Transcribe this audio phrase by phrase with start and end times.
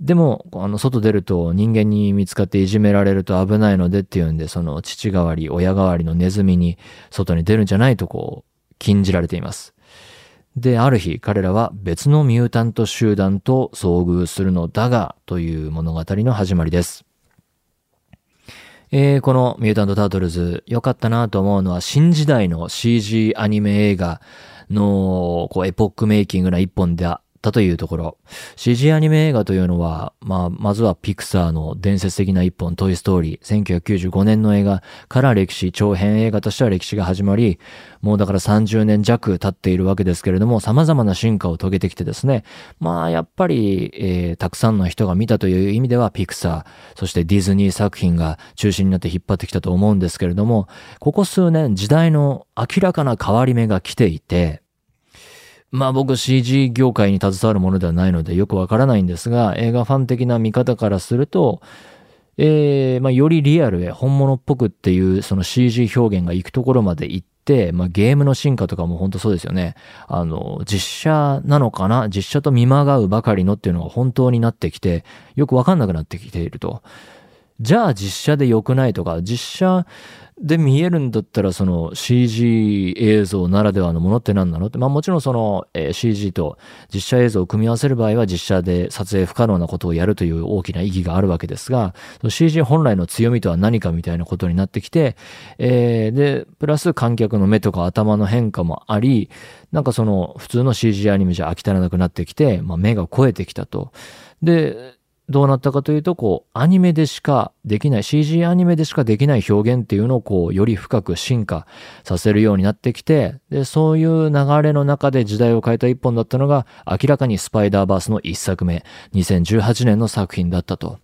[0.00, 6.78] でも、あの、外出ると人間に見つかっていじめられると危ないのでっていうんで、その父代わり、親代わりのネズミに
[7.10, 9.74] 外に出るんじゃないとこう、禁じられています。
[10.56, 17.04] で、ある日、彼らは別のミュータント集団と遭遇するのだが、という物語の始まりです。
[18.90, 24.20] えー、このミュータント・タートルズ、良かったなと思うのは、新時代の CG アニメ映画
[24.70, 27.04] の、こう、エポックメイキングな一本で
[27.44, 28.18] ったというところ。
[28.56, 37.58] CG アニメ映画というのは、まあ、まずはピクサーの伝説的な一本トイストーリー、1995年の映画から歴史、長編映画としては歴史が始まり、
[38.00, 42.44] もうだから30年弱経っているわけですけれども、様々な進化を遂げてきてですね、
[42.80, 54.63] まあ、やっぱり、えー、たくさんの人が見たという意味ではピクサー、そしてディズニー作品が中心になって引っ張ってきたと思うんですけれども、ここ数年時代の明らかな変わり目が来ていて、
[55.74, 61.62] まあ僕 CG 業界に携わるものではないのでよくわからないんですが、映画ファン的な見方からすると、
[62.38, 69.74] えー、まあよりリアルへ本物っぽくっていうその CG 表現が行くところまで行って、まあゲームの進化とかも本当そうですよね。
[70.06, 72.08] あの、実写なのかな？
[72.08, 75.04] 実写と見まがうばかりのっていうのが本当になってきて、
[75.34, 76.84] よくわかんなくなってきていると。
[77.60, 79.86] じゃあ実写で良くないとか、実写
[80.40, 84.66] で見えるんだったらその CG 映像ならではのものって何なの？
[84.66, 86.58] って、まあもちろんその、CG と
[86.92, 91.94] 実写映像を組み合わせる場合は実写で撮影不可能なことをやるという大きな意義があるわけですが、
[92.28, 95.16] CG 本来の強みとは何かみたいなことになってきて、
[95.58, 99.30] えー、で、プラス観客の目とか頭の変化もあり、
[99.70, 103.92] なんかその普通の CG アニメじゃ飽き足らなくなってきて、まあ目が超えてきたと。
[104.42, 104.94] で、
[105.28, 111.66] どうなったかというと、こう、アニメでしかできない、CG アニメでしかできない表現っていうのをこう、より深く進化
[112.02, 120.98] させるようになってきて、で、そういう流れの中で時代を変えた一本だったのが、明らかにスパイダーバースの一作目、2018年の作品だったと。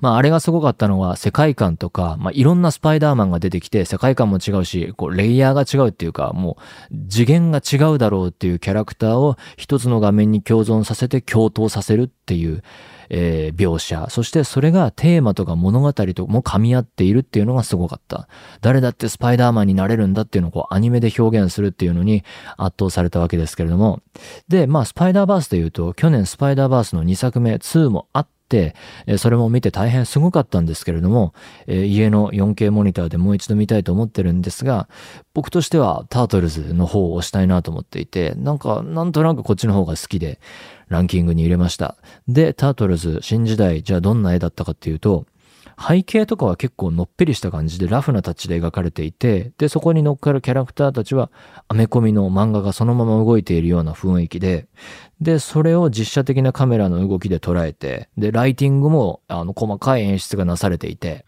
[0.00, 6.56] まあ、あれがすごかったのは、世界観とか、まあ、いろんなスパイダーマンが出てきて、世界観も違うし、こう、レイヤーが違うっていうか、も
[6.90, 12.62] う、次元が違うだろうっていうキャラクターを一つの画面に共存させて共闘させるっていう、
[13.14, 18.26] えー、描写、そしてそれがテーマとか物語とも噛み合っているっていうのがすごかった。
[18.62, 22.24] 誰だってスパイダーマンになれるんだっていうのをこうアニメで表現するっていうのに
[22.56, 24.00] 圧倒されたわけですけれども。
[24.48, 28.74] で、まあスパイダーバースで言うと、去年スパイダーバースの2作目2もあって、
[29.18, 31.34] それも見て大変すごかったんですけれども、
[31.66, 34.88] 家の 4K モニターでもう一度見たいと思ってるんですが、
[35.34, 40.38] 僕としてはタートルズの方を押したいなと思っていて、なんか、なんとなくこっちの方が好きで、
[40.92, 41.96] ランキングに入れました。
[42.28, 45.26] で、タートルズ新時代、じゃあどんな絵だったかっていうと、
[45.78, 51.30] 背景とかは結構のっぺりした感じでラフなタッチで描かれていて、で、そこに乗っかるキャラクターたちは
[51.68, 54.68] アメコミの漫画がそのまま動いているような雰囲気で、
[55.20, 61.24] で、それを実写的なカメラの動きで捉えて、で、ライティングもあの細かい演出がなされていて、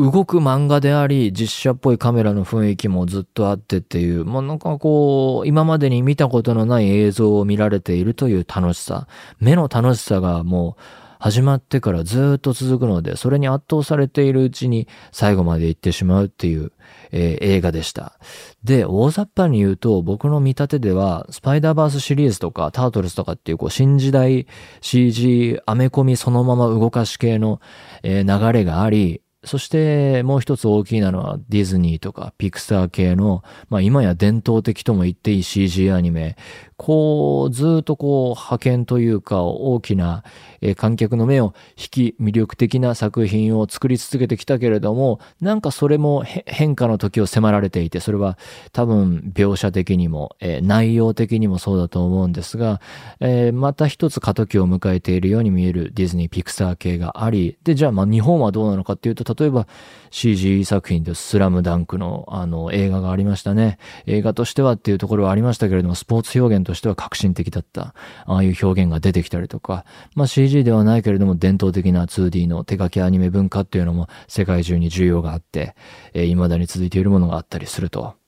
[0.00, 9.08] 動く漫画であり、実写っぽいカメラの雰囲気もずっとあってっていう、まあ、なんかこう、今までに見たことのない映像を見られているという楽しさ、
[9.40, 10.82] 目の楽しさがもう、
[11.20, 16.72] 始まってからずっと続くので、それに圧倒されているうちに最後まで行ってしまうっていう、
[17.12, 18.18] えー、映画でした。
[18.64, 24.46] で、大雑把に言うと、僕の見立てでは、スパイダーバースシリーズとか、タートルズとかっていう、こう、新時代
[24.80, 27.60] CG、アメコミそのまま動かし系の、
[28.02, 36.36] えー、流れがあり、そしてもう一つ大きいなのはディズニーとかピクサー系の、まあ今や伝統的とも言っていい CG アニメ。
[36.82, 40.24] こう、ずっとこう、派遣というか大きな、
[40.62, 48.38] え観客の目を引き魅力的な作品を作り続けてきたけれども、なんかそれも変化の時を迫られていて、それは
[48.72, 52.80] 多分描写的にも、え内容的にもそうだと思うんですが、
[53.20, 59.66] えまた一つ過渡期を迎えているように見えるディズニー、ピクサー系があり、で、じゃあまあ日本はどうなのかっていうと、例えば
[60.10, 63.78] CG 作品でスラムダンクのあの映画がありましたね。
[64.06, 67.94] 映画としてはっていうところはありましたけれども、スポーツ表現ととしては革新的だった。
[68.26, 69.84] ああいう表現が出てきたりとか、
[70.14, 75.74] まあ CG ではないけれども伝統的な 2D の手書きアニメ文化っていうのも世界中に需要があって、
[76.14, 78.19] えー、未だに続いているものがあったりすると。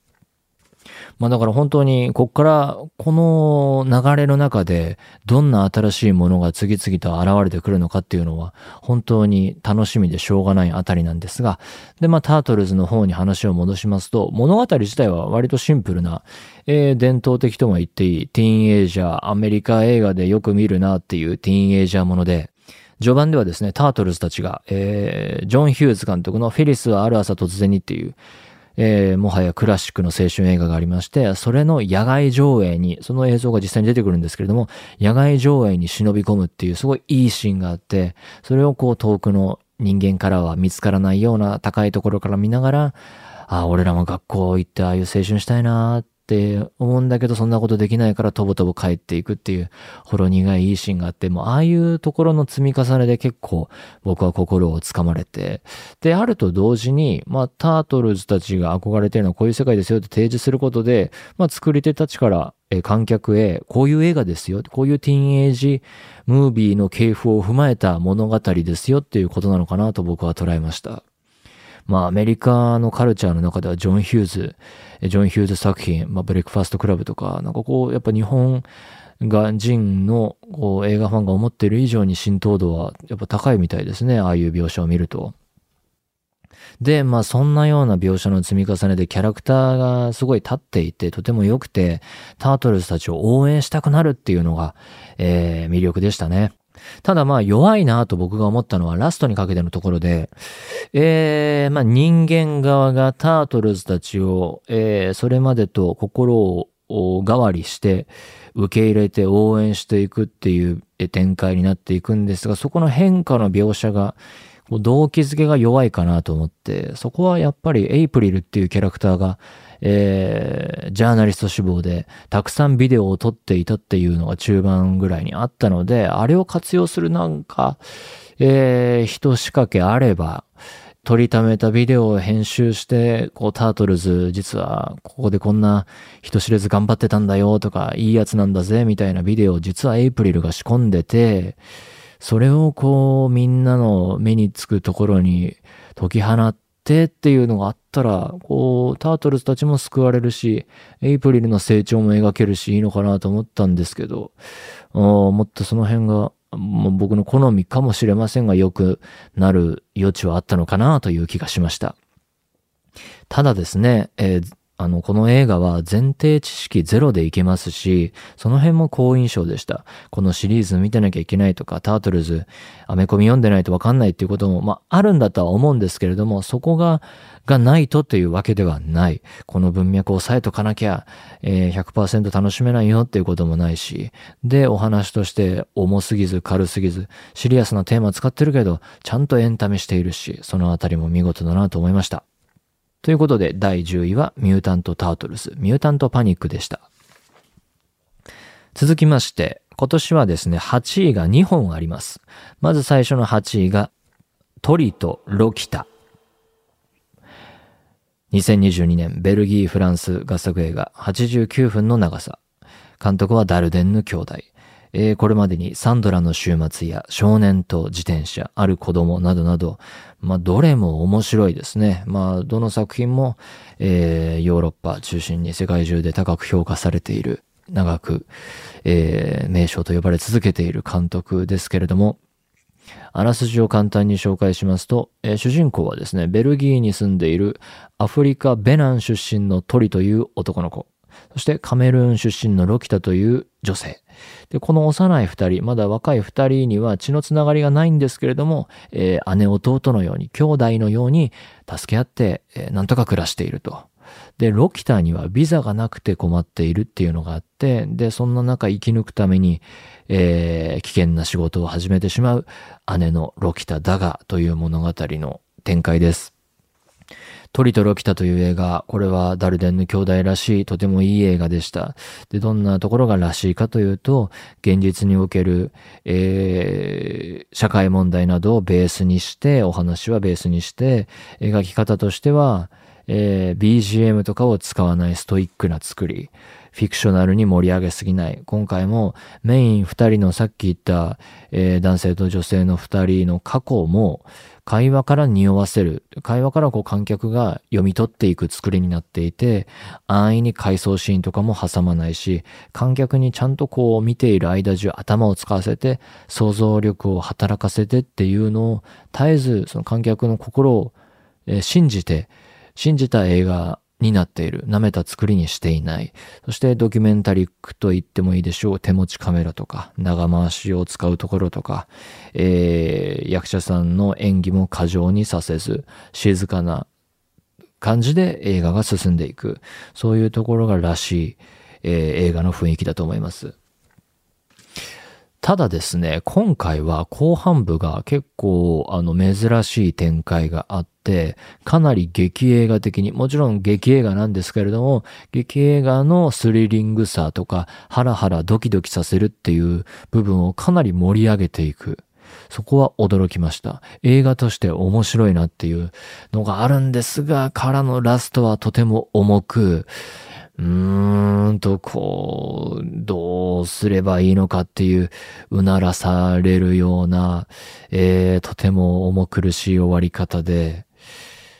[1.19, 11.59] まあだから本当に、こっからこの流れの中でどんな新しいものが次々と現れてくるのかっていうのは本当に楽しみでしょうがないあたりなんですが、
[11.99, 16.23] でまあタートルズの方に話を戻しますと、物語自体は割とシンプルな、
[16.67, 22.49] えー、伝統的とも言っていいティーンエイジャー、アメリカ映画でよく見るなっていうティーンエイジャーもので、
[23.01, 28.15] 序盤ではですね、タートルズたちが、えー、ジョン・ヒューズ監督のフェリスはある朝突然にっていう、
[28.77, 34.67] えー、もはやクラシックの青春映画がありまして、それの野外上映に、その映像が実際に出てくるんですけれども、
[34.99, 42.93] 野外上映に忍び込むっていうすごいいいシーンがあって、それをこう遠くの人間からは見つからないような高いところから見ながら、
[43.47, 49.69] ああ、俺らも学校行ってああいう青春したいなーっって思うんだけど、そんなことできないからとぼとぼ帰っていくっていう、
[50.05, 53.67] ほろ苦いいいシーンがあって、もうああいうところの積み重ねで結構
[54.03, 55.61] 僕は心をつかまれて、
[55.99, 65.83] で、あると同時に、まあ、タートルズたちが憧れてるのはこういう世界ですよって提示することで、まあ、作り手たちから、え観客へ、こういう映画ですよ、こういうティーンエイジ
[66.25, 71.03] ムービーの系譜を踏まえた物語ですよっていうことなのかなと僕は捉えました。
[71.85, 74.55] まあアメリカのカルチャーの中ではジョン・ヒューズ、
[75.01, 84.19] ジョン・ヒューズ作品、まあブレックファーストクラブとか、なんかこう、やっぱ日本人のこう映画ファンが思っている以上に浸透度はやっぱ高いみたいですね。
[84.19, 85.33] ああいう描写を見ると。
[86.81, 92.01] で、まあそんなような描写の積み重ねでキャラクターがすごい立っていてとても良くて、
[92.37, 94.75] タートルズたちを応援したくなるっていうのが、
[95.17, 96.51] えー、魅力でしたね。
[97.01, 100.29] ただまあ弱いなと僕が思ったのはラストにかけてのところで、
[100.93, 106.35] えー、まあ人間側がタートルズたちを、えー、それまでと心
[106.89, 108.07] を代わりして
[108.55, 114.15] 受け入れて応援していくっていう展開になっていくんですが、そこの変化の描写が
[114.69, 119.37] 動機づけが弱いかなと思って、そこはやっぱりエイプリルっていうキャラクターが
[119.85, 127.77] えー、ジャーナリスト志望で、たくさんビデオを撮っていたっていうのが中盤ぐらいにあったので、あれを活用するなんか、
[128.39, 130.45] えー、一仕掛けあれば、
[131.03, 135.85] 撮りためたビデオを編集して、こう、タートルズ、実は、ここでこんな
[136.21, 141.57] 人知れず頑張ってたんだよとか、いいやつなんだぜ、みたいなビデオを実はエイプリルが仕込んでて、
[142.21, 145.57] それをこう、みんなの目につくところに
[145.95, 150.65] 解き放っってっていうのがあったら、こう、タートルズたちも救われるし、
[151.01, 154.33] エイプリルの成長も描けるし、いいのかなと思ったんですけど、
[154.91, 158.99] もっとその辺が、もう僕の好みかもしれませんが、良く
[159.35, 161.95] なる余地はあったのかなという気がしました。
[163.29, 169.85] ただですね、えー、あの、この映画は前提知識ゼロでいけますし、その辺も好印象でした。
[170.09, 172.45] このシリーズ見てなきゃいけないとか、タートルズ、
[172.85, 177.01] アメコミ読んでないとわかんないっていうことも、まあ、あるんだとは思うんですけれども、そこが、
[177.45, 179.21] がないとというわけではない。
[179.45, 181.05] この文脈を押さえとかなきゃ、
[181.41, 184.11] えー、100%楽しめないよっていうこともないし、
[184.43, 192.23] で、お話として重すぎず軽すぎず、シリアスなテーマ使ってるけど、ちゃんとエンタメしているし、そのあたりも見事だなと思いました。
[193.03, 196.79] ということで、第10位はミュータント・タートルズ、ミュータント・パニックでした。
[198.73, 202.21] 続きまして、今年はですね、8位が2本あります。
[202.61, 203.91] まず最初の8位が、
[204.61, 205.85] トリとロキタ。
[208.31, 212.39] 2022年ベルギー・フランス合作映画89分の長さ。
[213.03, 214.35] 監督はダルデンヌ兄弟。
[214.93, 219.79] えー、これまでにサンドラの週末や少年と自転車、ある子供などなど、
[220.23, 222.03] まあ、どれも面白いですね。
[222.07, 223.37] まあ、どの作品も、
[223.77, 228.25] えー、ヨーロッパ中心に世界中で高く評価されている、長く、
[228.85, 232.19] えー、名称と呼ばれ続けている監督ですけれども、
[233.11, 237.59] あらすじを簡単に紹介しますと、えー、主人公はですね、ベルギーに住んでいる
[237.97, 240.87] アフリカ・ベナン出身のトリという男の子、
[241.33, 244.01] そしてカメルーン出身のロキタという女性。
[244.49, 251.31] で、この幼い二人、まだ若い二人には血のつながりがないんですけれども、えー、姉弟のように、兄弟のように
[251.69, 253.83] 助け合って、えー、なんとか暮らしていると。
[254.37, 259.61] で、ロキターにはビザがなくて困っているっていうのがあって、で、そんな中生き抜くために、
[260.09, 262.45] えー、危険な仕事を始めてしまう
[262.97, 266.32] 姉のロキタだがという物語の展開です。
[267.53, 271.95] トリとロキタという映画、これはダルデンヌ兄弟らしいとてもいい映画でした。
[272.29, 274.31] で、どんなところがらしいかというと、
[274.61, 275.71] 現実における、
[276.03, 281.07] えー、社会問題などをベースにして、お話はベースにして、
[281.39, 282.71] 描き方としては、
[283.05, 286.31] えー、BGM とかを使わないストイックな作り、
[286.71, 288.41] フィクショナルに盛り上げすぎない。
[288.45, 289.13] 今回も
[289.43, 291.19] メイン二人のさっき言った、
[291.51, 294.25] えー、男性と女性の二人の過去も
[294.65, 296.03] 会話から匂わせる。
[296.21, 299.67] 会話からこう観客が読み取っていく作りになっていて、
[300.07, 305.99] 安易に回想シーンとかも挟まないし、観客にちゃんとこう見ている間中頭を使わせて、
[306.29, 310.93] 想像力を働かせてっていうのを絶えずその観客の心を
[311.61, 312.29] 信じて、
[312.75, 314.63] 信じた映画になっている。
[314.67, 316.13] 舐めた作りにしていない。
[316.45, 318.79] そしてドキュメンタリックと言ってもいいでしょう。
[318.79, 321.87] 手持ちカメラとか、長回しを使うところとか、
[322.35, 326.85] えー、役者さんの演技も過剰にさせず、静かな
[327.79, 329.59] 感じで映画が進んでいく。
[329.95, 331.37] そういうところがらしい、
[331.81, 333.55] えー、映画の雰囲気だと思います。
[335.43, 345.03] ただですね、今回は後半部が結構あの珍しい展開があって、かなり劇映画的に、もちろん劇映画なんですけれども、
[345.33, 351.97] 劇映画のスリリングさとか、ハラハラドキドキさせるっていう部分をかなり盛り上げていく。
[352.49, 353.81] そこは驚きました。
[354.01, 355.91] 映画として面白いなっていう
[356.31, 359.87] のがあるんですが、からのラストはとても重く、
[360.59, 365.09] うーんと、こう、どうすればいいのかっていう、
[365.49, 367.47] うならされるような、
[367.91, 370.85] えー、とても重苦しい終わり方で、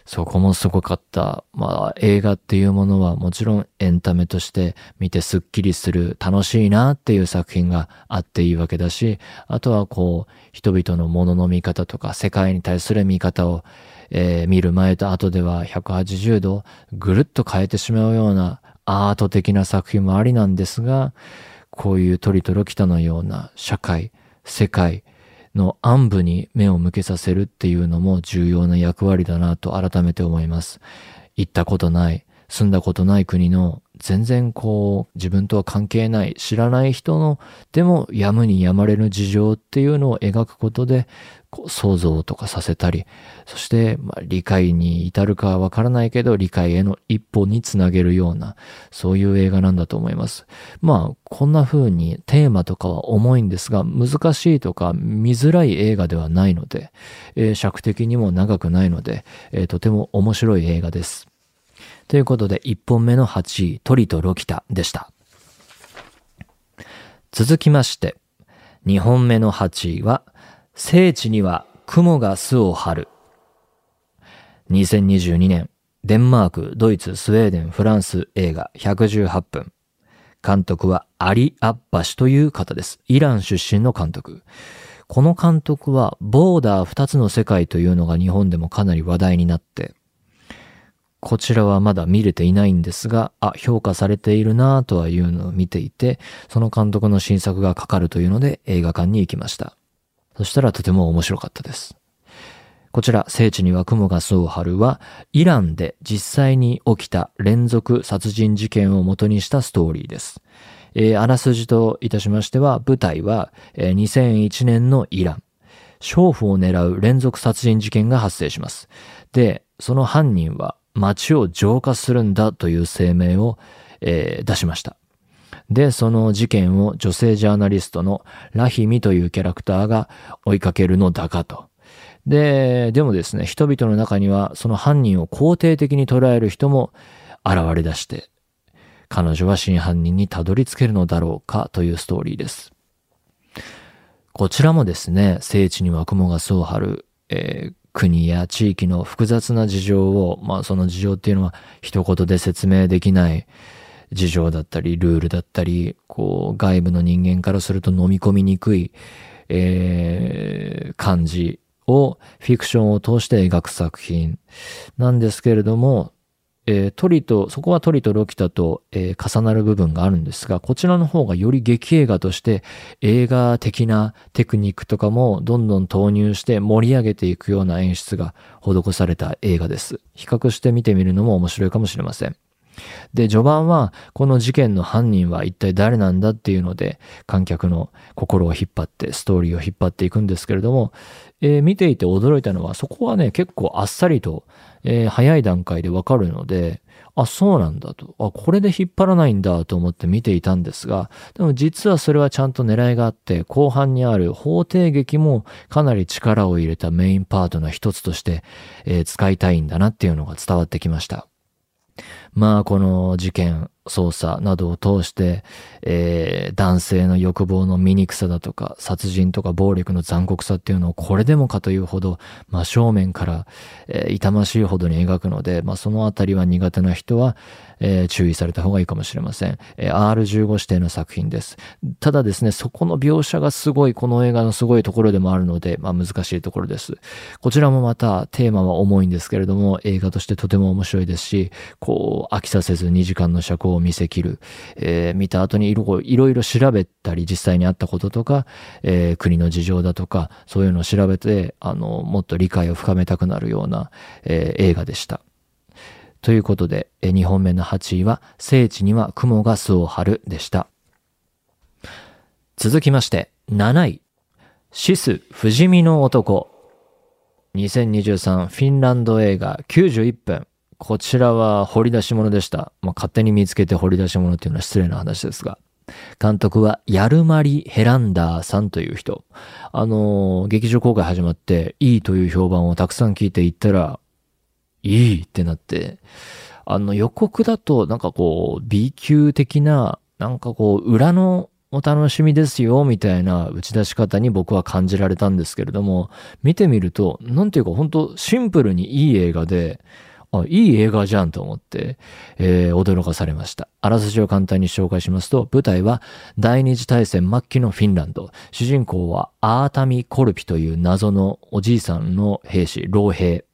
[0.06, 1.43] そこもすごかった。
[1.53, 13.63] まあ、映画っていうものはもちろんエンタメとして見てスッキリする、楽しいなっていう作品があっていいわけだし、あとはこう、人々のものの見方とか、世界に対する見方を、
[14.12, 21.13] えー、見る前と後では180度ぐるっと変えてしまうようなアート的な作品もありなんですが、
[21.69, 24.12] こういうトリトロ北のような社会、
[24.43, 25.04] 世界
[25.56, 30.80] の暗部に目を向けさせるっていうのも重要な役割だなと改めて思います。
[31.36, 37.39] 行ったことない、住んだことない国の全然こう自分とは関係ない知らない人の
[37.71, 41.07] でもやむにやまれぬ事情っていうのを描くことで
[41.49, 43.05] こう想像とかさせたり
[43.45, 48.57] そしてま理解に至るかはわからないけど理解への一歩につなげるような
[48.91, 50.47] そういう映画なんだと思います。
[50.81, 56.91] まあこんな風にテーマとかは重いんですが難しいとか見づらい映画ではないので、
[57.37, 61.33] えー、尺的にも長くないので、えー、とても面白い映画です。
[62.13, 65.10] ということで、1本目の8位、トリとロキタでした。
[67.32, 68.17] 続きまして、
[68.86, 70.21] 2本目の8位は、
[70.76, 73.08] 聖地には雲が巣を張る。
[74.69, 75.71] 2022年、
[76.04, 79.73] デンマーク、ドイツ、スウェーデン、フランス映画118分。
[80.45, 82.99] 監督はアリ・アッバシという方です。
[83.08, 84.43] イラン出身の監督。
[85.08, 89.95] この監督はボーダー2つの世界というのが日本でもかなり話題になって、
[91.23, 99.77] こちらはまだ見れていないんですが、あ、評価されているなぁとはいうのを見ていて、その監督の新作がかかるというので映画館に行きました。
[100.36, 101.95] そしたらとても面白かったです。
[102.91, 104.99] こちら、聖地には雲が巣を張るは、
[105.31, 110.41] イランで実際に起きた連続殺人事件を元にしたストーリーです。
[110.93, 115.43] えー、あらすじといたしましては、舞台は、えー、2001年のイラン。
[116.01, 118.89] 娼婦を狙う連続殺人事件が発生します。
[119.31, 123.58] で、その犯人は街を浄化するんだという声明を、
[124.01, 124.97] えー、出しました。
[125.69, 130.10] で、その事件を女性ジャーナリストのラヒミというキャラクターが
[130.45, 131.69] 追いかけるのだかと。
[132.25, 136.91] で、でもですね、人々の中にはその犯人を肯定的に捉える人も
[137.45, 138.29] 現れ出して、
[139.10, 142.71] 彼女は真犯人にたどり着けるのだろうかというストーリーです。
[144.32, 153.47] こちらもですね、聖地には雲が巣を張る、えー、国や地域の複雑な事情を、まあその事情っていうのは一言で説明できない
[154.12, 158.91] 事情だったり、ルールだったり、こう外部の人間からすると飲み込みにくい、
[159.49, 164.39] えー、感じをフィクションを通して描く作品
[164.97, 166.12] なんですけれども、
[166.65, 172.63] えー、トリと、そこはトリとロキタと、えー、重なる部分があるんですが、こちらの方がより劇映画として
[173.02, 179.99] 映画的なテクニックとかもどんどん投入して盛り上げていくような演出が施された映画です。
[180.15, 182.36] 比較して見てみるのも面白いかもしれません。
[183.13, 190.91] で、序盤はこの事件の犯人は一体誰なんだっていうので観客の心を引っ張ってストーリーを引っ張っていくんですけれども、
[191.43, 194.43] えー、見ていて驚いたのはそこはね結構あっさりと
[194.84, 196.82] えー、早い段階でわかるので、
[197.15, 198.15] あ、そうなんだと。
[198.19, 208.43] あ、これで引っ張らないんだと思って見ていたんですが、でも実はそれはちゃんと狙いがあって、後半にある法廷劇もかなり力を入れたメインパートの一つとして、
[208.86, 211.27] えー、使いたいんだなっていうのが伝わってきました。
[212.34, 215.43] まあ、この事件、捜査などを通して、
[215.82, 222.17] えー、男性の欲望の醜さだとか、殺人とか暴力の残酷さっていうのをこれでもかというほど、
[222.50, 223.48] 真正面から、
[223.88, 227.36] えー、痛ましいほどに描くので、まあ、そのあたりは苦手な人は、
[227.79, 229.57] えー、注意された方がいいかもしれません。
[229.77, 231.57] えー、R15 指定の作品です。
[231.99, 236.95] ただですね、そこの描写がすごい、この映画のすごいところでもあるので、まあ、難しいところです。
[237.41, 244.39] こちらもまたテーマは重いんですけれども、映画としてとても面白いですし、こう、飽きさせず2時間の尺を見せきる。
[244.75, 248.45] えー、見た後にいろいろ調べたり、実際にあったこととか、
[248.83, 253.91] えー、国の事情だとか、そういうのを調べて、あの、もっと理解を深めたくなるような、
[254.23, 255.21] えー、映画でした。
[256.23, 260.67] ということで、2本目の8位は、聖地には雲が巣を張るでした。
[262.55, 264.01] 続きまして、7位。
[264.71, 266.49] シス・不死身の男。
[267.55, 270.47] 2023フィンランド映画91分。
[270.77, 272.71] こちらは掘り出し物でした。
[272.81, 275.59] まあ、勝手に見つけて掘り出し物っていうのは失礼な話ですが。
[276.21, 279.25] 監督はヤルマリ・ヘランダーさんという人。
[279.73, 283.99] あのー、劇場公開始まっていいという評判をたくさん聞いていったら、
[284.84, 285.98] いいってなって、
[286.65, 296.12] あの予告だとなんかこう B 級的な、なんかこう裏のお楽しみですよ、みたいな打ち出し方に僕は感じられたんですけれども、
[296.43, 299.80] 見てみると、なんていうか本当シンプルにいい映画で、
[300.32, 301.98] あ、いい映画じゃんと思って、
[302.38, 303.67] えー、驚かされました。
[303.82, 306.02] あらすじを簡単に紹介しますと、舞台は
[306.38, 308.32] 第二次大戦末期のフィンランド。
[308.52, 313.46] 主人公はアータミ・コルピという謎のおじいさんの兵士、老兵。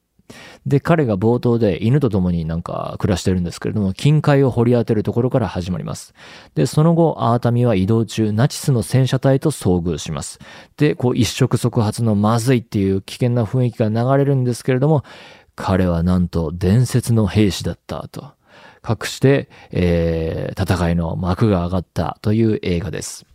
[0.65, 6.13] で、彼が冒頭で犬と共になんか暮らしてるんですけれども、近海を掘り当てるところから始まります。
[6.55, 10.39] で、その後、アータミは移動中、ナチスの戦車隊と遭遇します。
[10.77, 15.03] で、こう一触即発のまずいっていう危険な雰囲気が流れるんですけれども、
[15.55, 18.33] 彼はなんと伝説の兵士だったと。
[18.87, 23.25] 隠して、えー、戦いの幕が上がったという映画です。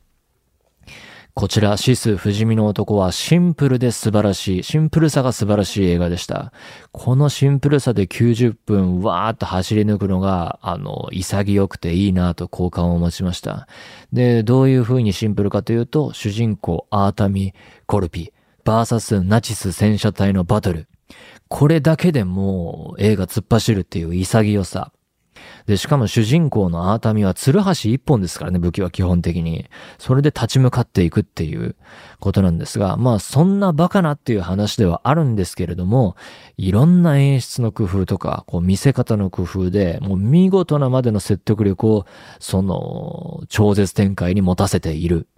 [1.35, 6.53] こちら、シス・不死身の男はシンプルで素晴らしい、シンプルさが素晴らしい映画でした。
[6.93, 13.67] このシンプルさで90分わーっと走り抜くのが、あの、潔くていいなと好感を持ちました。
[14.13, 17.53] で、どういう風にシンプルかというと、主人公アータミ・
[17.87, 20.87] コルピ、バーサスナチス戦車隊のバトル。
[21.49, 24.93] これだけでもう映画突っ走るっていう潔さ。
[25.67, 29.67] で、しかも主人公のアータミはツルハシ一本ですからね、武器は基本的に。
[29.99, 31.75] それで立ち向かっていくっていう
[32.21, 36.17] ことなんですが、まあそんなバカなっていう話ではあるんですけれども、
[36.59, 42.07] いろんな演出の工夫とか、こう見せ方の工夫で、もう見事なまでの説得力を、
[42.41, 45.29] その超絶展開に持たせている。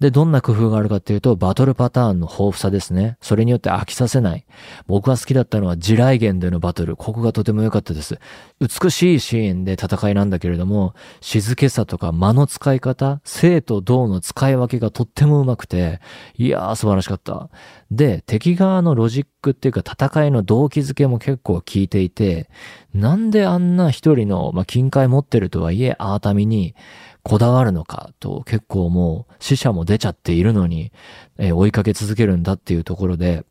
[0.00, 3.18] で、どんな工夫があるかっていうと、バトルパターンの豊富さですね。
[3.20, 4.46] それによって飽きさせない。
[4.86, 6.96] 僕が好きだったのは地雷原でのバトル。
[6.96, 8.18] ここがとても良かったです。
[8.60, 16.00] 美しいシーンで戦いなんだけれども、静けさとか間の使い方、生と動の使い分けがとってもうまくて、
[16.34, 17.50] いやー素晴らしかった。
[17.90, 22.48] で、敵側のロジックっていうか戦いの動機づけも結構効いていて、
[22.94, 26.74] なんであんな一人の、まあ、金塊持ってるとはいえ、アータミに、
[27.22, 30.92] こだわるのかと結構もう死者も出ちゃっているのに、
[31.38, 33.44] えー、追いかけ続けるんだっていうところで、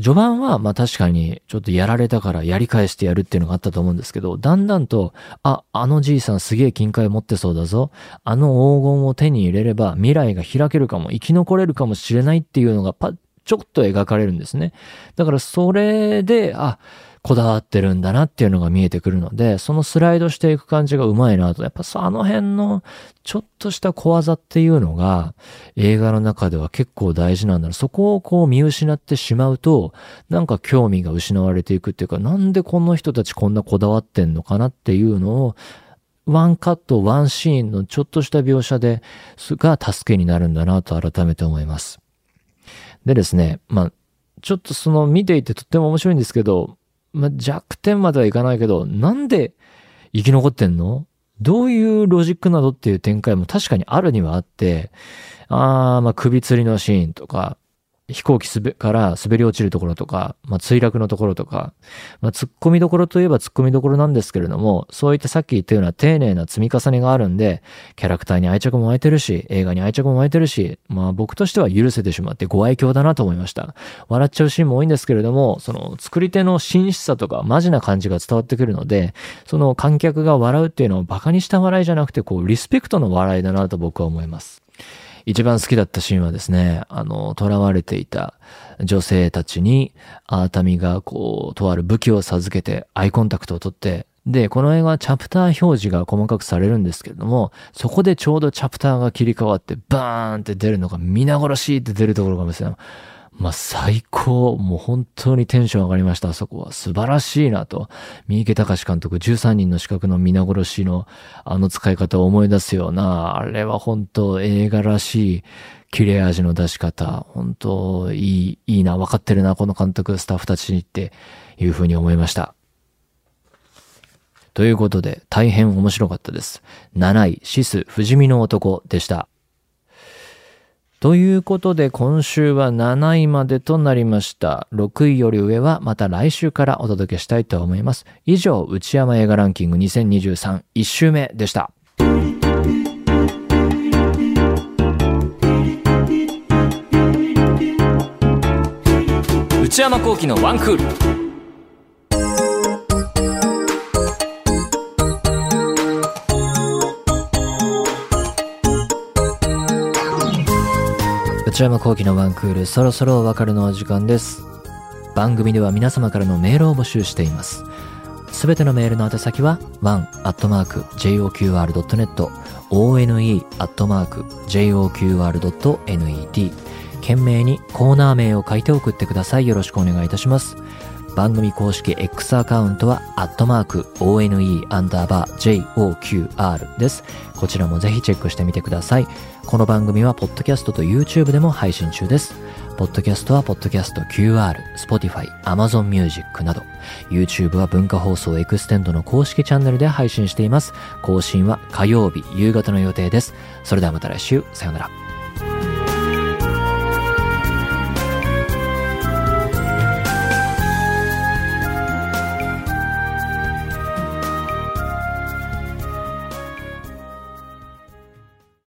[0.00, 7.90] 序盤はまあ確かにちょっとやられたからやり返してやるっていうのがあったと思うんですけど、だんだんと、あ、あのじいさんすげえ金塊持ってそうだぞ。
[8.22, 14.72] あの黄金を手に入れれば未来が開けるかも、生き残れるかもしれないっていうのがパッ、ちょっと描かれるんですね。
[15.16, 16.78] だからそれで、あ、
[17.28, 21.62] こだわってるんだなっていうのが見えてくるので、そのスライドしていく感じがうまいなと。
[21.62, 22.82] やっぱあの辺の
[23.22, 25.34] ちょっとした小技っていうのが
[25.76, 27.74] 映画の中では結構大事なんだな。
[27.74, 29.92] そこをこう見失ってしまうと、
[30.30, 35.56] なんか興味が失われていくっていうか、なんでこの人たちこんなこだわってんのかなっていうのを、
[36.24, 39.02] ワンカット、ワンシーンのちょっとした描写で、
[39.50, 42.00] が助けになるんだなと改めて思います。
[43.04, 43.92] でですね、まあ、
[44.40, 46.77] ちょっとその見ていてとっても面白いんですけど、
[47.12, 49.54] まあ、弱点まではいかないけど、なんで
[50.14, 51.06] 生き残ってんの？
[51.40, 54.90] どういうロジックなどっていう展開も確かにあるにはあって、
[55.48, 57.56] あー、まあ、首吊りのシーンとか、
[58.10, 61.74] 飛行機すべから滑り落ちるところとか、まあ、墜落のところとか、
[62.22, 67.62] まあ、突っ込みどころといえば突っ込みどころなんですけれども、そういったさっき言ったような丁寧な積み重ねがあるんで、
[67.96, 73.74] キャラクターに愛着も湧いてるし、映画に愛着も湧いてるし、まあ僕としては許せてしまってご愛嬌だなと思いました。
[74.08, 79.12] 笑っちゃうシーンも多いんですけれども、その作り手の真摯さとかマジな感じが伝わってくるので、
[79.44, 84.62] その観客が笑うっていうのを馬鹿にした笑いじゃなくて、こう、リスペクトの笑いだなと僕は思います。
[85.28, 88.32] 一番好きだったシーンはですね、あの、囚われていた
[88.80, 89.92] 女性たちに、
[90.26, 102.72] アータミがこう、とある武器を授けてアイコンタクトを取って、で、この映画はチャプター表示が細かくされるんですけれども、そこでちょうどチャプターが切り替わって、バーンって出るのが皆殺しって出るところがですね、
[103.32, 104.56] まあ、最高。
[104.56, 106.72] もう本当にテンション上がりました、あそこは。
[106.72, 107.88] 素晴らしいなと。
[108.26, 111.06] 三池隆監督13人の資格の皆殺しの
[111.44, 115.44] あの使い方を思い出すような、あれは本当映画らしい
[115.90, 117.26] 切れ味の出し方。
[117.28, 121.12] 本当いい、いいな、分かってるな、この監督、スタッフたちにって
[121.58, 122.54] いうふうに思いました。
[124.54, 126.62] ということで、大変面白かったです。
[126.96, 129.28] 7位、シス、不死身の男でした。
[131.00, 134.66] ということで今週は7位までとなりました。
[134.72, 138.04] 6位より上はまた来週からお届けしたいと思います。
[138.26, 141.70] 以上、内山映画ランキング2023 1週目でした。
[149.62, 151.27] 内山幸喜のワンクール。
[161.58, 164.44] 内山幸喜のワンクール、そろそろお別れのお時間です。
[165.16, 167.64] 番組では皆様からのメールを募集しています。
[168.30, 170.20] すべてのメールの宛先は、one.joqr.net、
[172.70, 173.42] one.joqr.net、
[177.00, 179.48] 懸命にコーナー名を書いて送ってください。
[179.48, 180.56] よろしくお願いいたします。
[181.18, 187.02] 番組公式 X アカウントは、アットマーク、one アンダーバー joqr です。
[187.34, 189.08] こちらもぜひチェックしてみてください。
[189.44, 192.36] この番組は、ポッドキャストと YouTube でも配信中です。
[192.76, 196.62] ポッドキャストは、ポッドキャスト QR、Spotify、Amazon Music など、
[197.10, 200.72] YouTube は文化放送エクステンドの公式チャンネルで配信しています。
[201.02, 203.34] 更新は火曜日夕方の予定です。
[203.64, 205.07] それではまた来週、さよなら。